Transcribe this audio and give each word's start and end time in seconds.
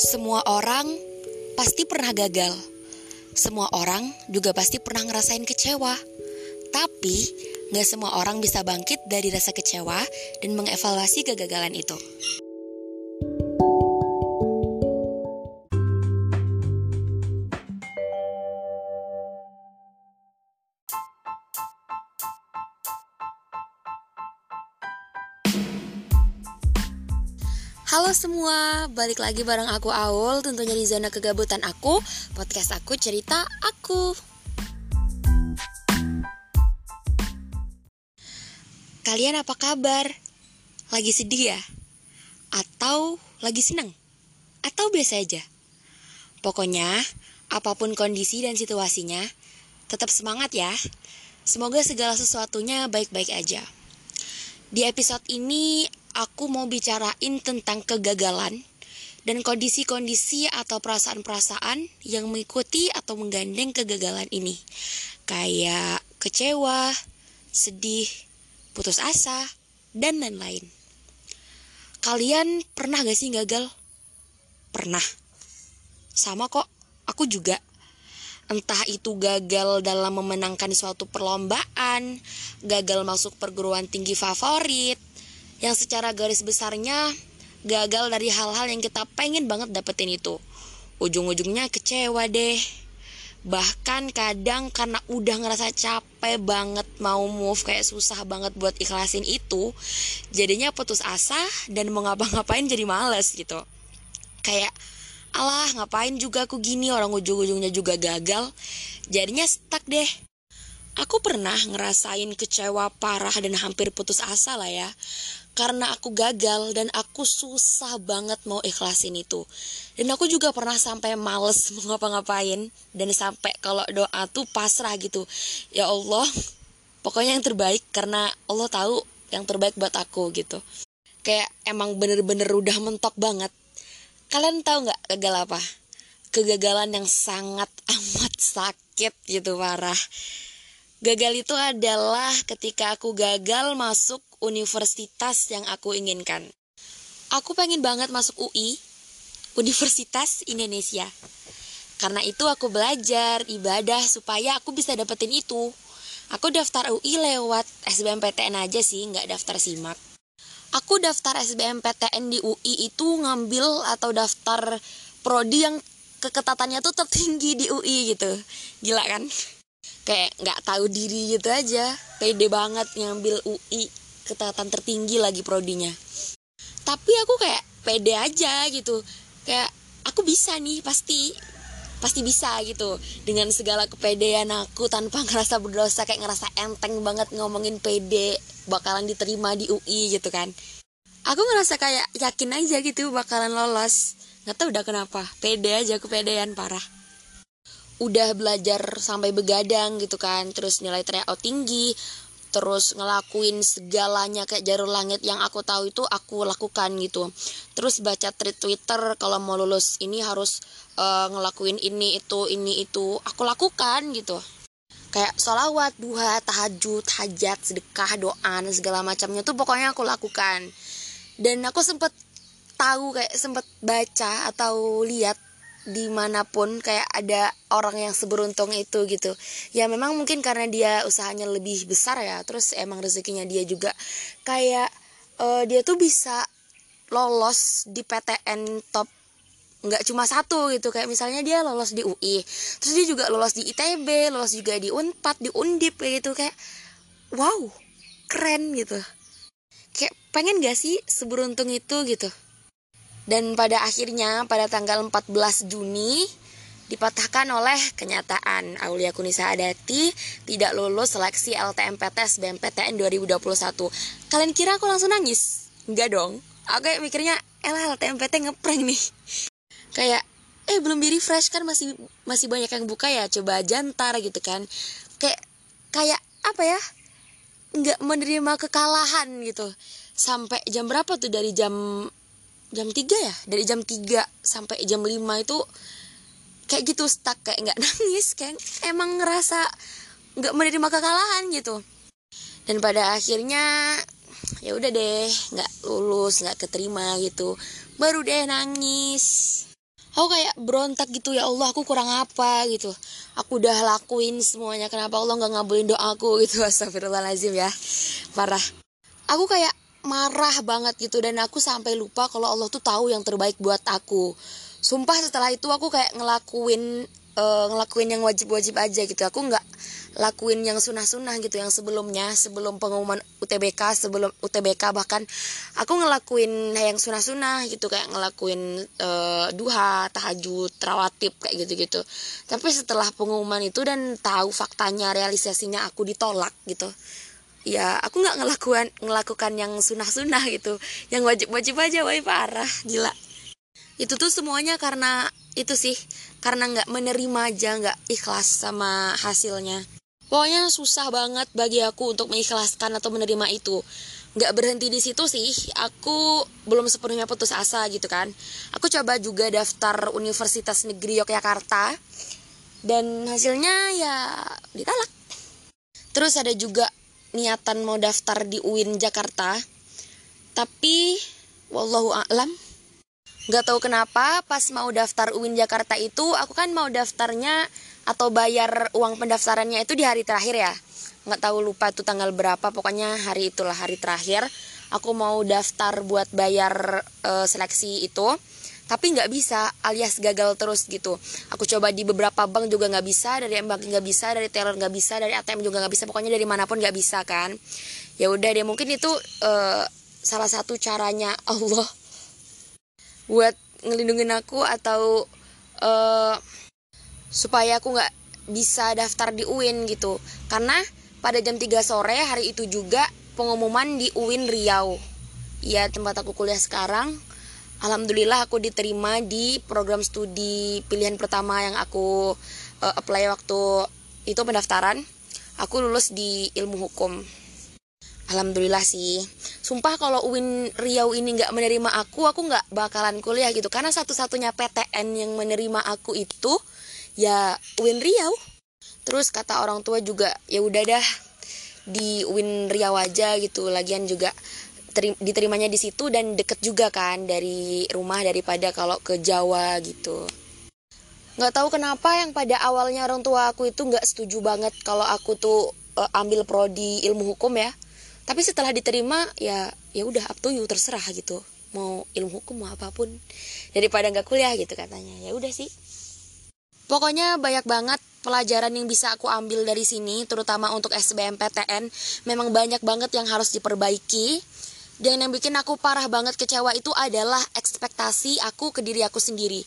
Semua 0.00 0.40
orang 0.48 0.88
pasti 1.60 1.84
pernah 1.84 2.16
gagal. 2.16 2.56
Semua 3.36 3.68
orang 3.76 4.08
juga 4.32 4.56
pasti 4.56 4.80
pernah 4.80 5.04
ngerasain 5.04 5.44
kecewa. 5.44 5.92
Tapi 6.72 7.16
gak 7.68 7.84
semua 7.84 8.16
orang 8.16 8.40
bisa 8.40 8.64
bangkit 8.64 8.96
dari 9.04 9.28
rasa 9.28 9.52
kecewa 9.52 10.00
dan 10.40 10.56
mengevaluasi 10.56 11.20
kegagalan 11.28 11.76
itu. 11.76 12.00
Semua, 28.10 28.90
balik 28.90 29.22
lagi 29.22 29.46
bareng 29.46 29.70
aku 29.70 29.94
Aul 29.94 30.42
Tentunya 30.42 30.74
di 30.74 30.82
zona 30.82 31.14
kegabutan 31.14 31.62
aku 31.62 32.02
Podcast 32.34 32.74
aku 32.74 32.98
cerita 32.98 33.46
aku 33.62 34.18
Kalian 39.06 39.38
apa 39.38 39.54
kabar? 39.54 40.10
Lagi 40.90 41.14
sedih 41.14 41.54
ya? 41.54 41.60
Atau 42.50 43.22
lagi 43.46 43.62
seneng? 43.62 43.94
Atau 44.66 44.90
biasa 44.90 45.22
aja? 45.22 45.46
Pokoknya, 46.42 46.90
apa 47.46 47.78
pun 47.78 47.94
kondisi 47.94 48.42
dan 48.42 48.58
situasinya 48.58 49.22
Tetap 49.86 50.10
semangat 50.10 50.50
ya 50.50 50.74
Semoga 51.46 51.78
segala 51.86 52.18
sesuatunya 52.18 52.90
baik-baik 52.90 53.30
aja 53.30 53.62
Di 54.74 54.82
episode 54.82 55.22
ini 55.30 55.86
aku 56.20 56.52
mau 56.52 56.68
bicarain 56.68 57.40
tentang 57.40 57.80
kegagalan 57.80 58.60
dan 59.24 59.40
kondisi-kondisi 59.40 60.52
atau 60.52 60.76
perasaan-perasaan 60.84 61.88
yang 62.04 62.28
mengikuti 62.28 62.92
atau 62.92 63.16
menggandeng 63.16 63.72
kegagalan 63.72 64.28
ini. 64.28 64.60
Kayak 65.24 66.04
kecewa, 66.20 66.92
sedih, 67.48 68.08
putus 68.76 69.00
asa, 69.00 69.48
dan 69.96 70.20
lain-lain. 70.20 70.64
Kalian 72.04 72.64
pernah 72.76 73.00
gak 73.00 73.16
sih 73.16 73.32
gagal? 73.32 73.68
Pernah. 74.72 75.04
Sama 76.12 76.48
kok, 76.52 76.68
aku 77.08 77.24
juga. 77.28 77.56
Entah 78.50 78.82
itu 78.90 79.14
gagal 79.14 79.84
dalam 79.84 80.16
memenangkan 80.16 80.74
suatu 80.74 81.06
perlombaan, 81.06 82.18
gagal 82.66 83.06
masuk 83.06 83.38
perguruan 83.38 83.86
tinggi 83.86 84.18
favorit, 84.18 84.98
yang 85.60 85.76
secara 85.76 86.16
garis 86.16 86.40
besarnya 86.40 86.96
gagal 87.64 88.08
dari 88.08 88.32
hal-hal 88.32 88.66
yang 88.68 88.80
kita 88.80 89.04
pengen 89.12 89.44
banget 89.44 89.68
dapetin 89.72 90.08
itu. 90.08 90.40
Ujung-ujungnya 91.00 91.68
kecewa 91.68 92.28
deh. 92.28 92.60
Bahkan 93.40 94.12
kadang 94.12 94.68
karena 94.68 95.00
udah 95.08 95.36
ngerasa 95.40 95.72
capek 95.72 96.36
banget 96.44 96.84
mau 97.00 97.24
move 97.24 97.60
kayak 97.64 97.88
susah 97.88 98.20
banget 98.28 98.52
buat 98.52 98.76
ikhlasin 98.76 99.24
itu, 99.24 99.72
jadinya 100.28 100.68
putus 100.76 101.00
asa 101.00 101.40
dan 101.72 101.88
mau 101.88 102.04
ngapa-ngapain 102.04 102.68
jadi 102.68 102.84
males 102.84 103.32
gitu. 103.32 103.56
Kayak 104.44 104.72
alah 105.32 105.72
ngapain 105.72 106.20
juga 106.20 106.44
aku 106.44 106.60
gini 106.60 106.92
orang 106.92 107.08
ujung-ujungnya 107.16 107.72
juga 107.72 107.96
gagal. 107.96 108.52
Jadinya 109.08 109.48
stuck 109.48 109.84
deh. 109.88 110.08
Aku 110.98 111.22
pernah 111.22 111.54
ngerasain 111.54 112.34
kecewa 112.34 112.90
parah 112.98 113.34
dan 113.38 113.54
hampir 113.54 113.94
putus 113.94 114.18
asa 114.24 114.58
lah 114.58 114.66
ya 114.66 114.90
karena 115.60 115.90
aku 115.92 116.14
gagal 116.14 116.72
dan 116.72 116.88
aku 116.94 117.26
susah 117.26 117.98
banget 118.00 118.38
mau 118.46 118.62
ikhlasin 118.62 119.12
itu. 119.18 119.44
Dan 119.98 120.08
aku 120.08 120.30
juga 120.30 120.54
pernah 120.54 120.78
sampai 120.78 121.18
males 121.18 121.68
mau 121.76 121.94
ngapa-ngapain 121.94 122.70
dan 122.94 123.08
sampai 123.12 123.52
kalau 123.60 123.84
doa 123.92 124.22
tuh 124.30 124.46
pasrah 124.56 124.94
gitu. 124.96 125.26
Ya 125.74 125.90
Allah, 125.90 126.24
pokoknya 127.04 127.36
yang 127.36 127.44
terbaik 127.44 127.84
karena 127.92 128.30
Allah 128.48 128.72
tahu 128.72 129.02
yang 129.34 129.44
terbaik 129.44 129.76
buat 129.76 129.94
aku 129.94 130.32
gitu. 130.32 130.64
Kayak 131.20 131.52
emang 131.68 132.00
bener-bener 132.00 132.48
udah 132.48 132.80
mentok 132.80 133.12
banget. 133.20 133.52
Kalian 134.30 134.62
tahu 134.64 134.88
nggak 134.88 135.00
gagal 135.12 135.34
apa? 135.44 135.60
Kegagalan 136.30 136.94
yang 136.94 137.04
sangat 137.04 137.68
amat 137.92 138.34
sakit 138.38 139.12
gitu 139.26 139.58
parah. 139.58 139.98
Gagal 141.00 141.48
itu 141.48 141.56
adalah 141.56 142.28
ketika 142.44 142.92
aku 142.92 143.16
gagal 143.16 143.72
masuk 143.72 144.20
universitas 144.44 145.48
yang 145.48 145.64
aku 145.72 145.96
inginkan. 145.96 146.44
Aku 147.32 147.56
pengen 147.56 147.80
banget 147.80 148.12
masuk 148.12 148.36
UI, 148.36 148.76
Universitas 149.56 150.44
Indonesia. 150.44 151.08
Karena 151.96 152.20
itu 152.20 152.44
aku 152.44 152.68
belajar, 152.68 153.40
ibadah 153.48 154.04
supaya 154.04 154.60
aku 154.60 154.76
bisa 154.76 154.92
dapetin 154.92 155.32
itu. 155.32 155.72
Aku 156.36 156.52
daftar 156.52 156.92
UI 156.92 157.16
lewat 157.16 157.64
SBMPTN 157.88 158.60
aja 158.60 158.84
sih, 158.84 159.00
nggak 159.08 159.24
daftar 159.24 159.56
SIMAK. 159.56 159.96
Aku 160.84 161.00
daftar 161.00 161.40
SBMPTN 161.40 162.28
di 162.28 162.44
UI 162.44 162.92
itu 162.92 163.08
ngambil 163.24 163.88
atau 163.96 164.12
daftar 164.12 164.76
prodi 165.24 165.64
yang 165.64 165.80
keketatannya 166.20 166.84
tuh 166.84 166.92
tertinggi 166.92 167.56
di 167.56 167.66
UI 167.72 168.12
gitu. 168.12 168.36
Gila 168.84 169.04
kan? 169.08 169.24
Kayak 170.10 170.34
nggak 170.42 170.60
tahu 170.66 170.90
diri 170.90 171.38
gitu 171.38 171.46
aja. 171.46 171.94
Pede 172.18 172.50
banget 172.50 172.90
ngambil 172.98 173.46
UI 173.46 173.86
ketatan 174.26 174.66
tertinggi 174.66 175.22
lagi 175.22 175.46
prodinya. 175.46 175.94
Tapi 176.82 177.12
aku 177.22 177.34
kayak 177.38 177.62
pede 177.86 178.18
aja 178.18 178.66
gitu. 178.74 178.98
Kayak 179.46 179.70
aku 180.02 180.26
bisa 180.26 180.58
nih 180.58 180.82
pasti 180.82 181.30
pasti 182.02 182.26
bisa 182.26 182.58
gitu. 182.66 182.98
Dengan 183.22 183.54
segala 183.54 183.86
kepedean 183.86 184.50
aku 184.50 184.90
tanpa 184.90 185.22
ngerasa 185.30 185.62
berdosa 185.62 186.02
kayak 186.02 186.26
ngerasa 186.26 186.50
enteng 186.58 186.98
banget 187.06 187.30
ngomongin 187.30 187.78
pede 187.78 188.34
bakalan 188.66 189.06
diterima 189.06 189.54
di 189.54 189.70
UI 189.70 190.10
gitu 190.10 190.26
kan. 190.34 190.50
Aku 191.22 191.38
ngerasa 191.38 191.78
kayak 191.78 192.10
yakin 192.18 192.50
aja 192.58 192.82
gitu 192.82 193.14
bakalan 193.14 193.54
lolos. 193.54 194.18
Nggak 194.42 194.56
tahu 194.58 194.68
udah 194.74 194.82
kenapa. 194.82 195.22
Pede 195.38 195.70
aja 195.70 196.02
kepedean 196.02 196.58
parah 196.58 196.99
udah 198.00 198.32
belajar 198.32 198.80
sampai 198.96 199.30
begadang 199.36 200.00
gitu 200.00 200.16
kan 200.16 200.48
terus 200.56 200.80
nilai 200.80 201.04
tryout 201.04 201.38
tinggi 201.38 201.92
terus 202.50 202.98
ngelakuin 202.98 203.62
segalanya 203.62 204.42
kayak 204.42 204.66
jarum 204.66 204.90
langit 204.90 205.22
yang 205.22 205.38
aku 205.38 205.62
tahu 205.62 205.88
itu 205.88 206.02
aku 206.02 206.42
lakukan 206.42 206.90
gitu. 206.98 207.30
Terus 207.78 208.02
baca 208.02 208.34
tweet 208.34 208.58
twitter 208.58 209.14
kalau 209.16 209.38
mau 209.38 209.54
lulus 209.54 210.02
ini 210.02 210.18
harus 210.18 210.58
uh, 210.98 211.30
ngelakuin 211.30 211.78
ini 211.78 212.18
itu 212.18 212.50
ini 212.50 212.82
itu. 212.82 213.22
Aku 213.22 213.46
lakukan 213.46 214.10
gitu. 214.10 214.42
Kayak 215.14 215.34
sholawat 215.38 215.94
duha 215.98 216.42
tahajud 216.42 217.02
hajat 217.02 217.58
sedekah 217.62 218.18
doa 218.18 218.54
segala 218.74 219.02
macamnya 219.02 219.46
tuh 219.46 219.54
pokoknya 219.54 219.94
aku 219.94 220.02
lakukan. 220.02 220.66
Dan 221.38 221.62
aku 221.62 221.86
sempet 221.86 222.10
tahu 222.74 223.14
kayak 223.14 223.34
sempet 223.34 223.66
baca 223.82 224.50
atau 224.50 225.02
lihat 225.06 225.38
di 225.88 226.12
mana 226.12 226.44
pun 226.44 226.76
kayak 226.76 227.08
ada 227.08 227.48
orang 227.72 228.10
yang 228.10 228.12
seberuntung 228.12 228.68
itu 228.76 229.08
gitu. 229.08 229.32
Ya 229.72 229.88
memang 229.88 230.12
mungkin 230.12 230.44
karena 230.44 230.68
dia 230.68 230.92
usahanya 231.08 231.48
lebih 231.48 231.88
besar 231.88 232.20
ya 232.20 232.44
terus 232.44 232.76
emang 232.76 233.00
rezekinya 233.00 233.48
dia 233.48 233.64
juga. 233.64 233.94
Kayak 234.44 234.92
uh, 235.40 235.64
dia 235.64 235.80
tuh 235.80 235.96
bisa 235.96 236.44
lolos 237.08 237.88
di 237.88 238.04
PTN 238.04 238.84
top 238.92 239.08
nggak 239.80 240.04
cuma 240.04 240.28
satu 240.28 240.68
gitu. 240.68 240.92
Kayak 240.92 241.08
misalnya 241.08 241.40
dia 241.40 241.64
lolos 241.64 241.96
di 241.96 242.04
UI 242.04 242.44
terus 242.80 242.92
dia 242.92 243.06
juga 243.08 243.32
lolos 243.32 243.56
di 243.56 243.64
ITB 243.64 244.28
lolos 244.28 244.52
juga 244.52 244.76
di 244.76 244.92
Unpad 244.92 245.40
di 245.40 245.48
Undip 245.56 245.96
kayak 245.96 246.20
gitu. 246.20 246.36
Kayak 246.36 246.52
wow 247.32 247.72
keren 248.28 248.76
gitu. 248.76 249.00
Kayak 249.96 250.12
pengen 250.30 250.62
gak 250.62 250.78
sih 250.78 251.00
seberuntung 251.08 251.66
itu 251.72 252.06
gitu 252.06 252.30
dan 253.30 253.54
pada 253.54 253.78
akhirnya 253.86 254.42
pada 254.50 254.66
tanggal 254.66 255.06
14 255.06 255.70
Juni 255.70 256.26
dipatahkan 256.90 257.46
oleh 257.46 257.78
kenyataan 257.94 258.82
Aulia 258.82 259.14
Kunisa 259.14 259.54
Adati 259.54 260.10
tidak 260.42 260.74
lulus 260.74 261.14
seleksi 261.14 261.54
LTMPTS 261.54 262.42
BMPTN 262.42 262.98
2021. 262.98 263.38
Kalian 264.26 264.50
kira 264.50 264.74
aku 264.74 264.90
langsung 264.90 265.14
nangis? 265.14 265.70
Enggak 265.86 266.10
dong. 266.10 266.42
Aku 266.66 266.82
kayak 266.82 266.98
mikirnya, 266.98 267.38
elah 267.62 267.94
LTMPT 267.94 268.50
ngeprank 268.50 268.82
nih. 268.82 269.02
Kayak, 269.98 270.22
eh 270.70 270.78
belum 270.78 271.02
di 271.02 271.18
refresh 271.18 271.50
kan 271.50 271.66
masih 271.66 271.98
masih 272.22 272.46
banyak 272.46 272.70
yang 272.70 272.86
buka 272.86 273.10
ya, 273.10 273.26
coba 273.26 273.58
aja 273.58 273.82
gitu 274.22 274.38
kan. 274.38 274.62
Kayak, 275.18 275.42
kayak 275.90 276.20
apa 276.46 276.62
ya? 276.62 276.80
Nggak 277.74 277.98
menerima 277.98 278.52
kekalahan 278.54 279.42
gitu. 279.42 279.66
Sampai 280.14 280.62
jam 280.70 280.86
berapa 280.86 281.18
tuh 281.18 281.26
dari 281.26 281.50
jam 281.50 282.06
jam 282.70 282.88
3 282.88 282.96
ya? 282.96 283.34
Dari 283.46 283.62
jam 283.66 283.82
3 283.82 284.22
sampai 284.42 284.82
jam 284.86 285.02
5 285.02 285.14
itu 285.42 285.58
kayak 286.70 286.86
gitu 286.86 287.04
stuck 287.10 287.38
kayak 287.42 287.58
nggak 287.66 287.78
nangis 287.82 288.38
kayak 288.38 288.54
emang 288.86 289.18
ngerasa 289.18 289.58
nggak 290.38 290.54
menerima 290.54 290.88
kekalahan 290.88 291.44
gitu. 291.50 291.82
Dan 292.64 292.78
pada 292.78 293.18
akhirnya 293.18 293.98
ya 294.62 294.78
udah 294.78 294.90
deh 294.94 295.26
nggak 295.26 295.70
lulus 295.90 296.46
nggak 296.46 296.66
keterima 296.66 297.18
gitu. 297.18 297.58
Baru 297.98 298.22
deh 298.22 298.46
nangis. 298.46 299.66
Aku 300.10 300.26
kayak 300.26 300.58
berontak 300.58 301.06
gitu 301.14 301.30
ya 301.30 301.46
Allah 301.46 301.70
aku 301.70 301.86
kurang 301.86 302.10
apa? 302.10 302.66
gitu. 302.66 302.90
Aku 303.38 303.62
udah 303.62 303.94
lakuin 303.94 304.42
semuanya 304.42 304.90
kenapa 304.90 305.18
Allah 305.18 305.38
nggak 305.38 305.52
ngabulin 305.54 305.86
doaku 305.90 306.42
gitu? 306.42 306.62
Astagfirullahaladzim 306.66 307.54
ya. 307.54 307.70
Parah. 308.34 308.62
Aku 309.30 309.46
kayak 309.46 309.69
marah 310.04 310.56
banget 310.64 310.96
gitu. 311.00 311.20
Dan 311.20 311.40
aku 311.40 311.58
sampai 311.58 311.96
lupa 311.96 312.28
kalau 312.28 312.48
Allah 312.48 312.68
tuh 312.72 312.82
tahu 312.82 313.12
yang 313.12 313.24
terbaik 313.24 313.56
buat 313.60 313.80
aku. 313.88 314.36
Sumpah 314.80 315.18
setelah 315.20 315.52
itu 315.52 315.68
aku 315.68 315.92
kayak 315.92 316.16
ngelakuin 316.16 317.04
uh, 317.36 317.66
ngelakuin 317.68 318.16
yang 318.16 318.22
wajib-wajib 318.24 318.74
aja 318.80 319.02
gitu. 319.04 319.22
Aku 319.28 319.44
nggak 319.44 319.62
lakuin 320.18 320.66
yang 320.66 320.82
sunah-sunah 320.82 321.38
gitu 321.38 321.62
yang 321.62 321.70
sebelumnya 321.70 322.34
sebelum 322.34 322.82
pengumuman 322.82 323.22
UTBK 323.38 323.94
sebelum 323.94 324.32
UTBK 324.42 324.90
bahkan. 324.90 325.22
Aku 325.78 326.00
ngelakuin 326.00 326.74
yang 326.74 326.98
sunah-sunah 326.98 327.68
gitu 327.70 327.86
kayak 327.92 328.10
ngelakuin 328.10 328.82
uh, 329.00 329.48
duha 329.54 330.08
tahajud 330.10 330.72
rawatib 330.80 331.36
kayak 331.38 331.66
gitu-gitu. 331.66 332.00
Tapi 332.48 332.68
setelah 332.72 333.06
pengumuman 333.14 333.62
itu 333.62 333.84
dan 333.86 334.18
tahu 334.18 334.50
faktanya 334.50 335.14
realisasinya 335.14 335.86
aku 335.86 336.08
ditolak 336.08 336.52
gitu 336.66 336.88
ya 337.66 338.00
aku 338.00 338.24
nggak 338.24 338.36
ngelakukan 338.40 338.86
ngelakukan 339.00 339.52
yang 339.58 339.72
sunah-sunah 339.78 340.42
gitu. 340.50 340.76
Yang 341.12 341.22
wajib-wajib 341.26 341.74
aja 341.76 342.04
wah 342.04 342.16
parah 342.24 342.72
gila. 342.86 343.12
Itu 344.00 344.16
tuh 344.16 344.32
semuanya 344.32 344.80
karena 344.80 345.28
itu 345.58 345.76
sih 345.76 345.96
karena 346.40 346.70
nggak 346.70 346.88
menerima 346.88 347.40
aja 347.52 347.70
nggak 347.76 347.98
ikhlas 348.08 348.64
sama 348.64 349.12
hasilnya. 349.20 349.84
Pokoknya 350.30 350.70
susah 350.70 351.10
banget 351.10 351.50
bagi 351.52 351.82
aku 351.82 352.14
untuk 352.14 352.30
mengikhlaskan 352.30 352.96
atau 352.96 353.10
menerima 353.10 353.50
itu. 353.50 353.82
Nggak 354.30 354.52
berhenti 354.54 354.86
di 354.86 355.02
situ 355.02 355.26
sih 355.26 355.74
aku 355.74 356.46
belum 356.70 356.86
sepenuhnya 356.86 357.26
putus 357.26 357.50
asa 357.50 357.82
gitu 357.90 358.06
kan. 358.06 358.30
Aku 358.78 358.86
coba 358.86 359.18
juga 359.18 359.50
daftar 359.50 360.14
Universitas 360.14 360.86
Negeri 360.86 361.18
Yogyakarta 361.18 361.98
dan 362.80 363.28
hasilnya 363.28 363.74
ya 363.92 364.16
ditolak 364.72 365.10
terus 366.10 366.34
ada 366.40 366.50
juga 366.56 366.88
niatan 367.30 367.86
mau 367.86 367.96
daftar 367.96 368.42
di 368.46 368.58
UIN 368.62 368.98
Jakarta. 368.98 369.54
Tapi 370.54 371.16
wallahu 371.70 372.10
a'lam. 372.14 372.50
Nggak 373.50 373.64
tahu 373.66 373.78
kenapa 373.82 374.44
pas 374.46 374.62
mau 374.70 374.90
daftar 374.94 375.34
UIN 375.34 375.56
Jakarta 375.58 375.98
itu 375.98 376.22
aku 376.36 376.52
kan 376.54 376.70
mau 376.70 376.86
daftarnya 376.86 377.66
atau 378.06 378.30
bayar 378.30 378.90
uang 378.94 379.18
pendaftarannya 379.18 379.82
itu 379.82 379.94
di 379.98 380.04
hari 380.06 380.22
terakhir 380.26 380.54
ya. 380.54 380.74
Nggak 381.26 381.40
tahu 381.50 381.58
lupa 381.62 381.90
itu 381.90 382.02
tanggal 382.06 382.30
berapa 382.34 382.70
pokoknya 382.70 383.26
hari 383.26 383.50
itulah 383.50 383.74
hari 383.74 383.96
terakhir. 383.98 384.46
Aku 384.90 385.14
mau 385.14 385.38
daftar 385.46 386.02
buat 386.02 386.26
bayar 386.34 387.06
e, 387.22 387.46
seleksi 387.46 388.02
itu 388.02 388.26
tapi 388.90 389.14
nggak 389.14 389.30
bisa 389.30 389.70
alias 389.86 390.18
gagal 390.18 390.58
terus 390.58 390.90
gitu. 390.90 391.14
Aku 391.54 391.62
coba 391.62 391.94
di 391.94 392.02
beberapa 392.02 392.50
bank 392.50 392.66
juga 392.66 392.90
nggak 392.90 393.06
bisa 393.06 393.38
dari 393.38 393.54
bank 393.62 393.86
nggak 393.86 394.02
bisa 394.02 394.34
dari 394.34 394.50
teller 394.50 394.74
nggak 394.74 394.90
bisa 394.90 395.22
dari 395.22 395.30
ATM 395.30 395.62
juga 395.62 395.78
nggak 395.78 395.94
bisa. 395.94 396.10
Pokoknya 396.10 396.34
dari 396.34 396.42
mana 396.42 396.66
pun 396.66 396.82
nggak 396.82 396.90
bisa 396.90 397.22
kan. 397.22 397.54
Ya 398.18 398.34
udah 398.34 398.50
deh 398.50 398.66
mungkin 398.66 398.90
itu 398.90 399.06
e, 399.46 399.52
salah 400.26 400.50
satu 400.50 400.74
caranya 400.74 401.30
Allah 401.46 401.86
buat 403.30 403.54
ngelindungin 403.86 404.34
aku 404.34 404.58
atau 404.66 405.22
e, 405.78 405.90
supaya 407.30 407.78
aku 407.78 407.94
nggak 407.94 408.12
bisa 408.50 408.90
daftar 408.98 409.30
di 409.30 409.46
UIN 409.46 409.86
gitu. 409.86 410.18
Karena 410.50 410.74
pada 411.22 411.38
jam 411.38 411.54
3 411.54 411.70
sore 411.86 412.18
hari 412.26 412.50
itu 412.50 412.66
juga 412.66 413.06
pengumuman 413.38 414.02
di 414.02 414.10
UIN 414.18 414.50
Riau. 414.50 414.98
Ya 415.62 415.86
tempat 415.86 416.18
aku 416.26 416.34
kuliah 416.34 416.58
sekarang 416.58 417.29
Alhamdulillah 417.80 418.44
aku 418.44 418.60
diterima 418.60 419.24
di 419.24 419.56
program 419.64 420.04
studi 420.04 420.84
pilihan 420.84 421.16
pertama 421.16 421.64
yang 421.64 421.80
aku 421.80 422.36
uh, 422.84 422.94
apply 423.00 423.32
waktu 423.32 423.88
itu 424.28 424.40
pendaftaran. 424.44 425.00
Aku 425.56 425.80
lulus 425.80 426.12
di 426.12 426.52
ilmu 426.52 426.76
hukum. 426.76 427.24
Alhamdulillah 428.28 428.84
sih. 428.84 429.24
Sumpah 429.64 429.96
kalau 429.96 430.28
UIN 430.28 430.68
Riau 430.76 431.16
ini 431.16 431.34
nggak 431.40 431.56
menerima 431.56 431.90
aku 432.04 432.28
Aku 432.28 432.44
nggak 432.44 432.68
bakalan 432.68 433.24
kuliah 433.24 433.48
gitu. 433.56 433.72
Karena 433.72 433.88
satu-satunya 433.88 434.52
PTN 434.52 435.16
yang 435.16 435.32
menerima 435.40 435.80
aku 435.80 436.12
itu 436.12 436.52
ya 437.16 437.56
Win 437.80 438.04
Riau. 438.04 438.32
Terus 439.08 439.32
kata 439.32 439.64
orang 439.64 439.80
tua 439.80 440.04
juga 440.04 440.28
ya 440.52 440.60
udah 440.60 440.84
dah 440.84 441.06
di 441.88 442.28
Win 442.28 442.68
Riau 442.68 442.92
aja 442.92 443.40
gitu. 443.40 443.72
Lagian 443.72 444.04
juga 444.04 444.28
diterimanya 445.18 445.70
di 445.70 445.78
situ 445.78 446.10
dan 446.10 446.34
deket 446.34 446.58
juga 446.60 446.90
kan 446.90 447.24
dari 447.24 447.86
rumah 447.90 448.20
daripada 448.22 448.74
kalau 448.74 448.98
ke 449.00 449.18
Jawa 449.22 449.78
gitu. 449.80 450.26
Nggak 451.40 451.52
tahu 451.56 451.68
kenapa 451.72 452.20
yang 452.20 452.36
pada 452.36 452.60
awalnya 452.60 453.06
orang 453.08 453.24
tua 453.24 453.48
aku 453.54 453.70
itu 453.70 453.86
nggak 453.86 454.04
setuju 454.04 454.44
banget 454.44 454.76
kalau 454.84 455.06
aku 455.06 455.40
tuh 455.40 455.72
uh, 455.96 456.10
ambil 456.20 456.44
prodi 456.44 457.00
ilmu 457.08 457.32
hukum 457.32 457.56
ya. 457.56 457.72
Tapi 458.28 458.44
setelah 458.44 458.70
diterima 458.70 459.24
ya 459.40 459.72
ya 459.96 460.02
udah 460.04 460.28
up 460.28 460.38
to 460.42 460.52
you 460.52 460.66
terserah 460.68 461.02
gitu. 461.16 461.40
Mau 461.72 462.04
ilmu 462.12 462.42
hukum 462.42 462.60
mau 462.60 462.68
apa 462.68 462.92
pun. 462.92 463.08
Daripada 463.72 464.10
nggak 464.10 464.26
kuliah 464.26 464.52
gitu 464.58 464.74
katanya. 464.76 465.16
Ya 465.22 465.32
udah 465.32 465.48
sih. 465.48 465.70
Pokoknya 466.90 467.38
banyak 467.38 467.64
banget 467.70 468.02
pelajaran 468.20 468.74
yang 468.74 468.90
bisa 468.90 469.14
aku 469.14 469.30
ambil 469.30 469.62
dari 469.62 469.86
sini, 469.86 470.26
terutama 470.26 470.74
untuk 470.74 470.90
SBMPTN. 470.90 471.86
Memang 472.26 472.50
banyak 472.50 472.82
banget 472.82 473.10
yang 473.14 473.30
harus 473.30 473.54
diperbaiki. 473.54 474.42
Dan 475.00 475.24
yang 475.24 475.32
bikin 475.32 475.56
aku 475.56 475.80
parah 475.80 476.04
banget 476.12 476.36
kecewa 476.36 476.76
itu 476.76 476.92
adalah 476.92 477.40
ekspektasi 477.56 478.36
aku 478.52 478.68
ke 478.68 478.84
diri 478.84 479.00
aku 479.00 479.16
sendiri. 479.16 479.64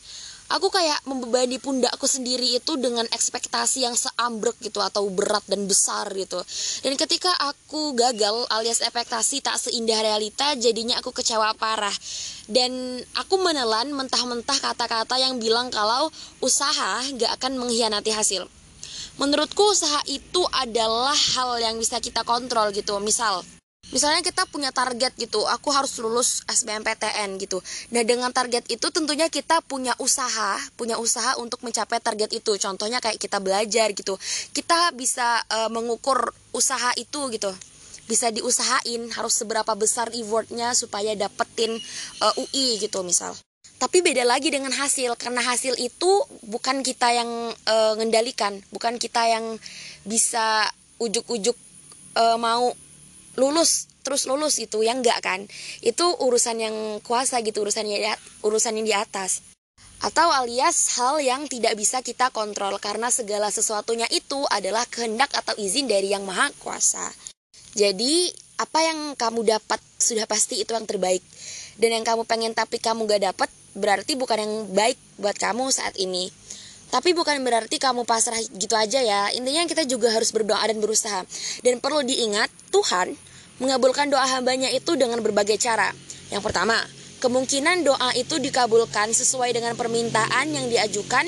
Aku 0.54 0.70
kayak 0.70 1.02
membebani 1.10 1.58
pundakku 1.58 2.06
sendiri 2.06 2.62
itu 2.62 2.78
dengan 2.78 3.10
ekspektasi 3.10 3.90
yang 3.90 3.98
seambrek 3.98 4.54
gitu 4.62 4.78
atau 4.78 5.10
berat 5.10 5.42
dan 5.50 5.66
besar 5.66 6.06
gitu. 6.14 6.38
Dan 6.86 6.94
ketika 6.94 7.34
aku 7.42 7.98
gagal 7.98 8.46
alias 8.54 8.86
ekspektasi 8.86 9.42
tak 9.42 9.58
seindah 9.58 10.06
realita 10.06 10.54
jadinya 10.54 11.02
aku 11.02 11.10
kecewa 11.10 11.58
parah. 11.58 11.96
Dan 12.46 13.02
aku 13.18 13.42
menelan 13.42 13.90
mentah-mentah 13.90 14.62
kata-kata 14.62 15.18
yang 15.18 15.42
bilang 15.42 15.74
kalau 15.74 16.14
usaha 16.46 17.02
gak 17.18 17.32
akan 17.42 17.58
mengkhianati 17.58 18.14
hasil. 18.14 18.46
Menurutku 19.18 19.66
usaha 19.66 20.02
itu 20.06 20.46
adalah 20.54 21.18
hal 21.34 21.58
yang 21.58 21.82
bisa 21.82 21.98
kita 21.98 22.22
kontrol 22.22 22.70
gitu. 22.70 23.02
Misal 23.02 23.42
misalnya 23.94 24.26
kita 24.26 24.50
punya 24.50 24.74
target 24.74 25.14
gitu 25.16 25.46
aku 25.46 25.70
harus 25.70 25.96
lulus 26.02 26.42
SBMPTN 26.50 27.38
gitu. 27.38 27.62
Nah 27.94 28.02
dengan 28.02 28.34
target 28.34 28.66
itu 28.68 28.90
tentunya 28.90 29.30
kita 29.30 29.62
punya 29.64 29.94
usaha 30.02 30.58
punya 30.74 30.98
usaha 30.98 31.38
untuk 31.38 31.62
mencapai 31.62 32.02
target 32.02 32.34
itu. 32.34 32.58
Contohnya 32.58 32.98
kayak 33.00 33.22
kita 33.22 33.38
belajar 33.38 33.94
gitu. 33.94 34.18
Kita 34.52 34.92
bisa 34.98 35.40
uh, 35.48 35.70
mengukur 35.70 36.34
usaha 36.52 36.92
itu 36.98 37.30
gitu. 37.30 37.54
Bisa 38.10 38.34
diusahain 38.34 39.08
harus 39.16 39.34
seberapa 39.38 39.72
besar 39.78 40.12
effortnya 40.12 40.76
supaya 40.76 41.16
dapetin 41.16 41.78
uh, 42.20 42.34
eh, 42.34 42.42
UI 42.42 42.68
gitu 42.82 43.06
misal. 43.06 43.32
Tapi 43.80 44.00
beda 44.00 44.24
lagi 44.24 44.48
dengan 44.48 44.72
hasil 44.72 45.16
karena 45.20 45.44
hasil 45.44 45.76
itu 45.76 46.12
bukan 46.48 46.84
kita 46.84 47.14
yang 47.16 47.30
uh, 47.68 47.94
ngendalikan. 48.00 48.60
Bukan 48.72 48.96
kita 48.96 49.28
yang 49.28 49.60
bisa 50.04 50.68
ujuk-ujuk 51.04 51.56
uh, 52.16 52.40
mau 52.40 52.72
lulus 53.36 53.90
terus 54.04 54.28
lulus 54.28 54.60
gitu 54.60 54.84
yang 54.84 55.00
enggak 55.00 55.24
kan? 55.24 55.48
Itu 55.80 56.14
urusan 56.20 56.60
yang 56.60 56.76
kuasa 57.02 57.40
gitu 57.42 57.64
urusan 57.64 57.88
yang 57.88 58.20
urusan 58.44 58.78
yang 58.78 58.86
di 58.86 58.94
atas. 58.94 59.42
Atau 60.04 60.28
alias 60.36 61.00
hal 61.00 61.24
yang 61.24 61.48
tidak 61.48 61.80
bisa 61.80 62.04
kita 62.04 62.28
kontrol 62.36 62.76
karena 62.84 63.08
segala 63.08 63.48
sesuatunya 63.48 64.04
itu 64.12 64.44
adalah 64.52 64.84
kehendak 64.92 65.32
atau 65.32 65.56
izin 65.56 65.88
dari 65.88 66.12
yang 66.12 66.28
maha 66.28 66.52
kuasa. 66.60 67.08
Jadi 67.74 68.28
apa 68.60 68.84
yang 68.84 69.16
kamu 69.16 69.48
dapat 69.48 69.80
sudah 69.98 70.28
pasti 70.28 70.60
itu 70.60 70.76
yang 70.76 70.84
terbaik. 70.84 71.24
Dan 71.80 71.96
yang 71.96 72.06
kamu 72.06 72.28
pengen 72.28 72.52
tapi 72.52 72.78
kamu 72.78 73.08
gak 73.10 73.34
dapat 73.34 73.50
berarti 73.74 74.14
bukan 74.14 74.38
yang 74.44 74.54
baik 74.76 75.00
buat 75.18 75.40
kamu 75.40 75.72
saat 75.72 75.96
ini. 75.98 76.30
Tapi 76.94 77.18
bukan 77.18 77.42
berarti 77.42 77.82
kamu 77.82 78.06
pasrah 78.06 78.38
gitu 78.54 78.78
aja 78.78 79.02
ya. 79.02 79.34
Intinya 79.34 79.66
kita 79.66 79.88
juga 79.90 80.14
harus 80.14 80.30
berdoa 80.30 80.62
dan 80.62 80.78
berusaha. 80.78 81.26
Dan 81.66 81.82
perlu 81.82 82.06
diingat, 82.06 82.54
Tuhan 82.70 83.18
mengabulkan 83.64 84.12
doa 84.12 84.28
hambanya 84.28 84.68
itu 84.76 85.00
dengan 85.00 85.24
berbagai 85.24 85.56
cara. 85.56 85.88
Yang 86.28 86.44
pertama, 86.44 86.76
kemungkinan 87.24 87.88
doa 87.88 88.12
itu 88.20 88.36
dikabulkan 88.44 89.16
sesuai 89.16 89.56
dengan 89.56 89.80
permintaan 89.80 90.52
yang 90.52 90.68
diajukan 90.68 91.24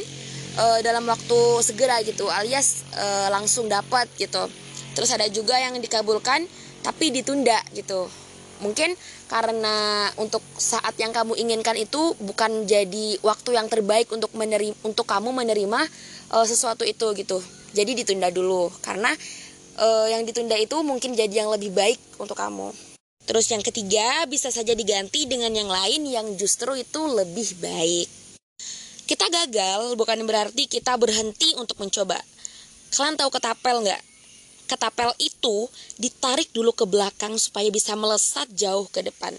uh, 0.60 0.80
dalam 0.84 1.08
waktu 1.08 1.39
segera 1.63 2.04
gitu, 2.04 2.27
alias 2.27 2.84
uh, 3.00 3.32
langsung 3.32 3.72
dapat 3.72 4.12
gitu. 4.20 4.51
Terus 4.92 5.10
ada 5.15 5.32
juga 5.32 5.56
yang 5.56 5.80
dikabulkan 5.80 6.44
tapi 6.84 7.10
ditunda 7.10 7.58
gitu 7.74 8.06
mungkin 8.63 8.96
karena 9.27 10.08
untuk 10.15 10.39
saat 10.56 10.96
yang 10.96 11.12
kamu 11.12 11.36
inginkan 11.36 11.75
itu 11.75 12.15
bukan 12.24 12.63
jadi 12.63 13.20
waktu 13.20 13.58
yang 13.58 13.68
terbaik 13.68 14.08
untuk 14.13 14.32
menerima 14.32 14.77
untuk 14.86 15.04
kamu 15.04 15.36
menerima 15.36 15.82
uh, 16.32 16.46
sesuatu 16.48 16.88
itu 16.88 17.12
gitu 17.20 17.42
jadi 17.75 17.92
ditunda 17.92 18.32
dulu 18.32 18.72
karena 18.80 19.12
uh, 19.79 20.08
yang 20.12 20.27
ditunda 20.27 20.55
itu 20.60 20.75
mungkin 20.82 21.15
jadi 21.15 21.46
yang 21.46 21.50
lebih 21.51 21.72
baik 21.72 22.00
untuk 22.20 22.36
kamu 22.36 22.75
terus 23.25 23.50
yang 23.50 23.63
ketiga 23.65 24.27
bisa 24.29 24.53
saja 24.53 24.77
diganti 24.77 25.25
dengan 25.25 25.50
yang 25.51 25.67
lain 25.72 26.05
yang 26.05 26.27
justru 26.38 26.77
itu 26.77 27.01
lebih 27.10 27.58
baik 27.58 28.25
kita 29.05 29.29
gagal 29.29 29.94
bukan 30.01 30.25
berarti 30.25 30.65
kita 30.65 30.98
berhenti 30.98 31.53
untuk 31.62 31.77
mencoba. 31.77 32.17
Kalian 32.89 33.13
tahu 33.13 33.29
ketapel 33.38 33.86
nggak? 33.86 34.01
Ketapel 34.65 35.13
itu 35.22 35.70
ditarik 36.01 36.50
dulu 36.50 36.74
ke 36.74 36.89
belakang 36.89 37.38
supaya 37.38 37.70
bisa 37.70 37.94
melesat 37.94 38.50
jauh 38.50 38.89
ke 38.89 39.05
depan. 39.05 39.38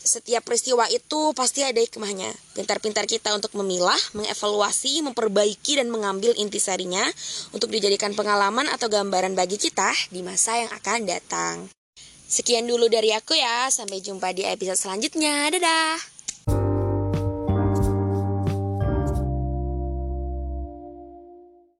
Setiap 0.00 0.40
peristiwa 0.48 0.88
itu 0.88 1.36
pasti 1.36 1.60
ada 1.60 1.76
hikmahnya. 1.76 2.32
Pintar-pintar 2.56 3.04
kita 3.04 3.36
untuk 3.36 3.52
memilah, 3.60 4.00
mengevaluasi, 4.16 5.04
memperbaiki, 5.04 5.76
dan 5.76 5.92
mengambil 5.92 6.32
intisarinya 6.40 7.04
untuk 7.52 7.68
dijadikan 7.68 8.16
pengalaman 8.16 8.64
atau 8.72 8.88
gambaran 8.88 9.36
bagi 9.36 9.60
kita 9.60 9.92
di 10.08 10.24
masa 10.24 10.56
yang 10.56 10.72
akan 10.72 10.98
datang. 11.04 11.68
Sekian 12.30 12.64
dulu 12.64 12.88
dari 12.88 13.12
aku 13.12 13.36
ya, 13.36 13.68
sampai 13.68 14.00
jumpa 14.00 14.32
di 14.32 14.46
episode 14.46 14.78
selanjutnya. 14.78 15.52
Dadah! 15.52 16.19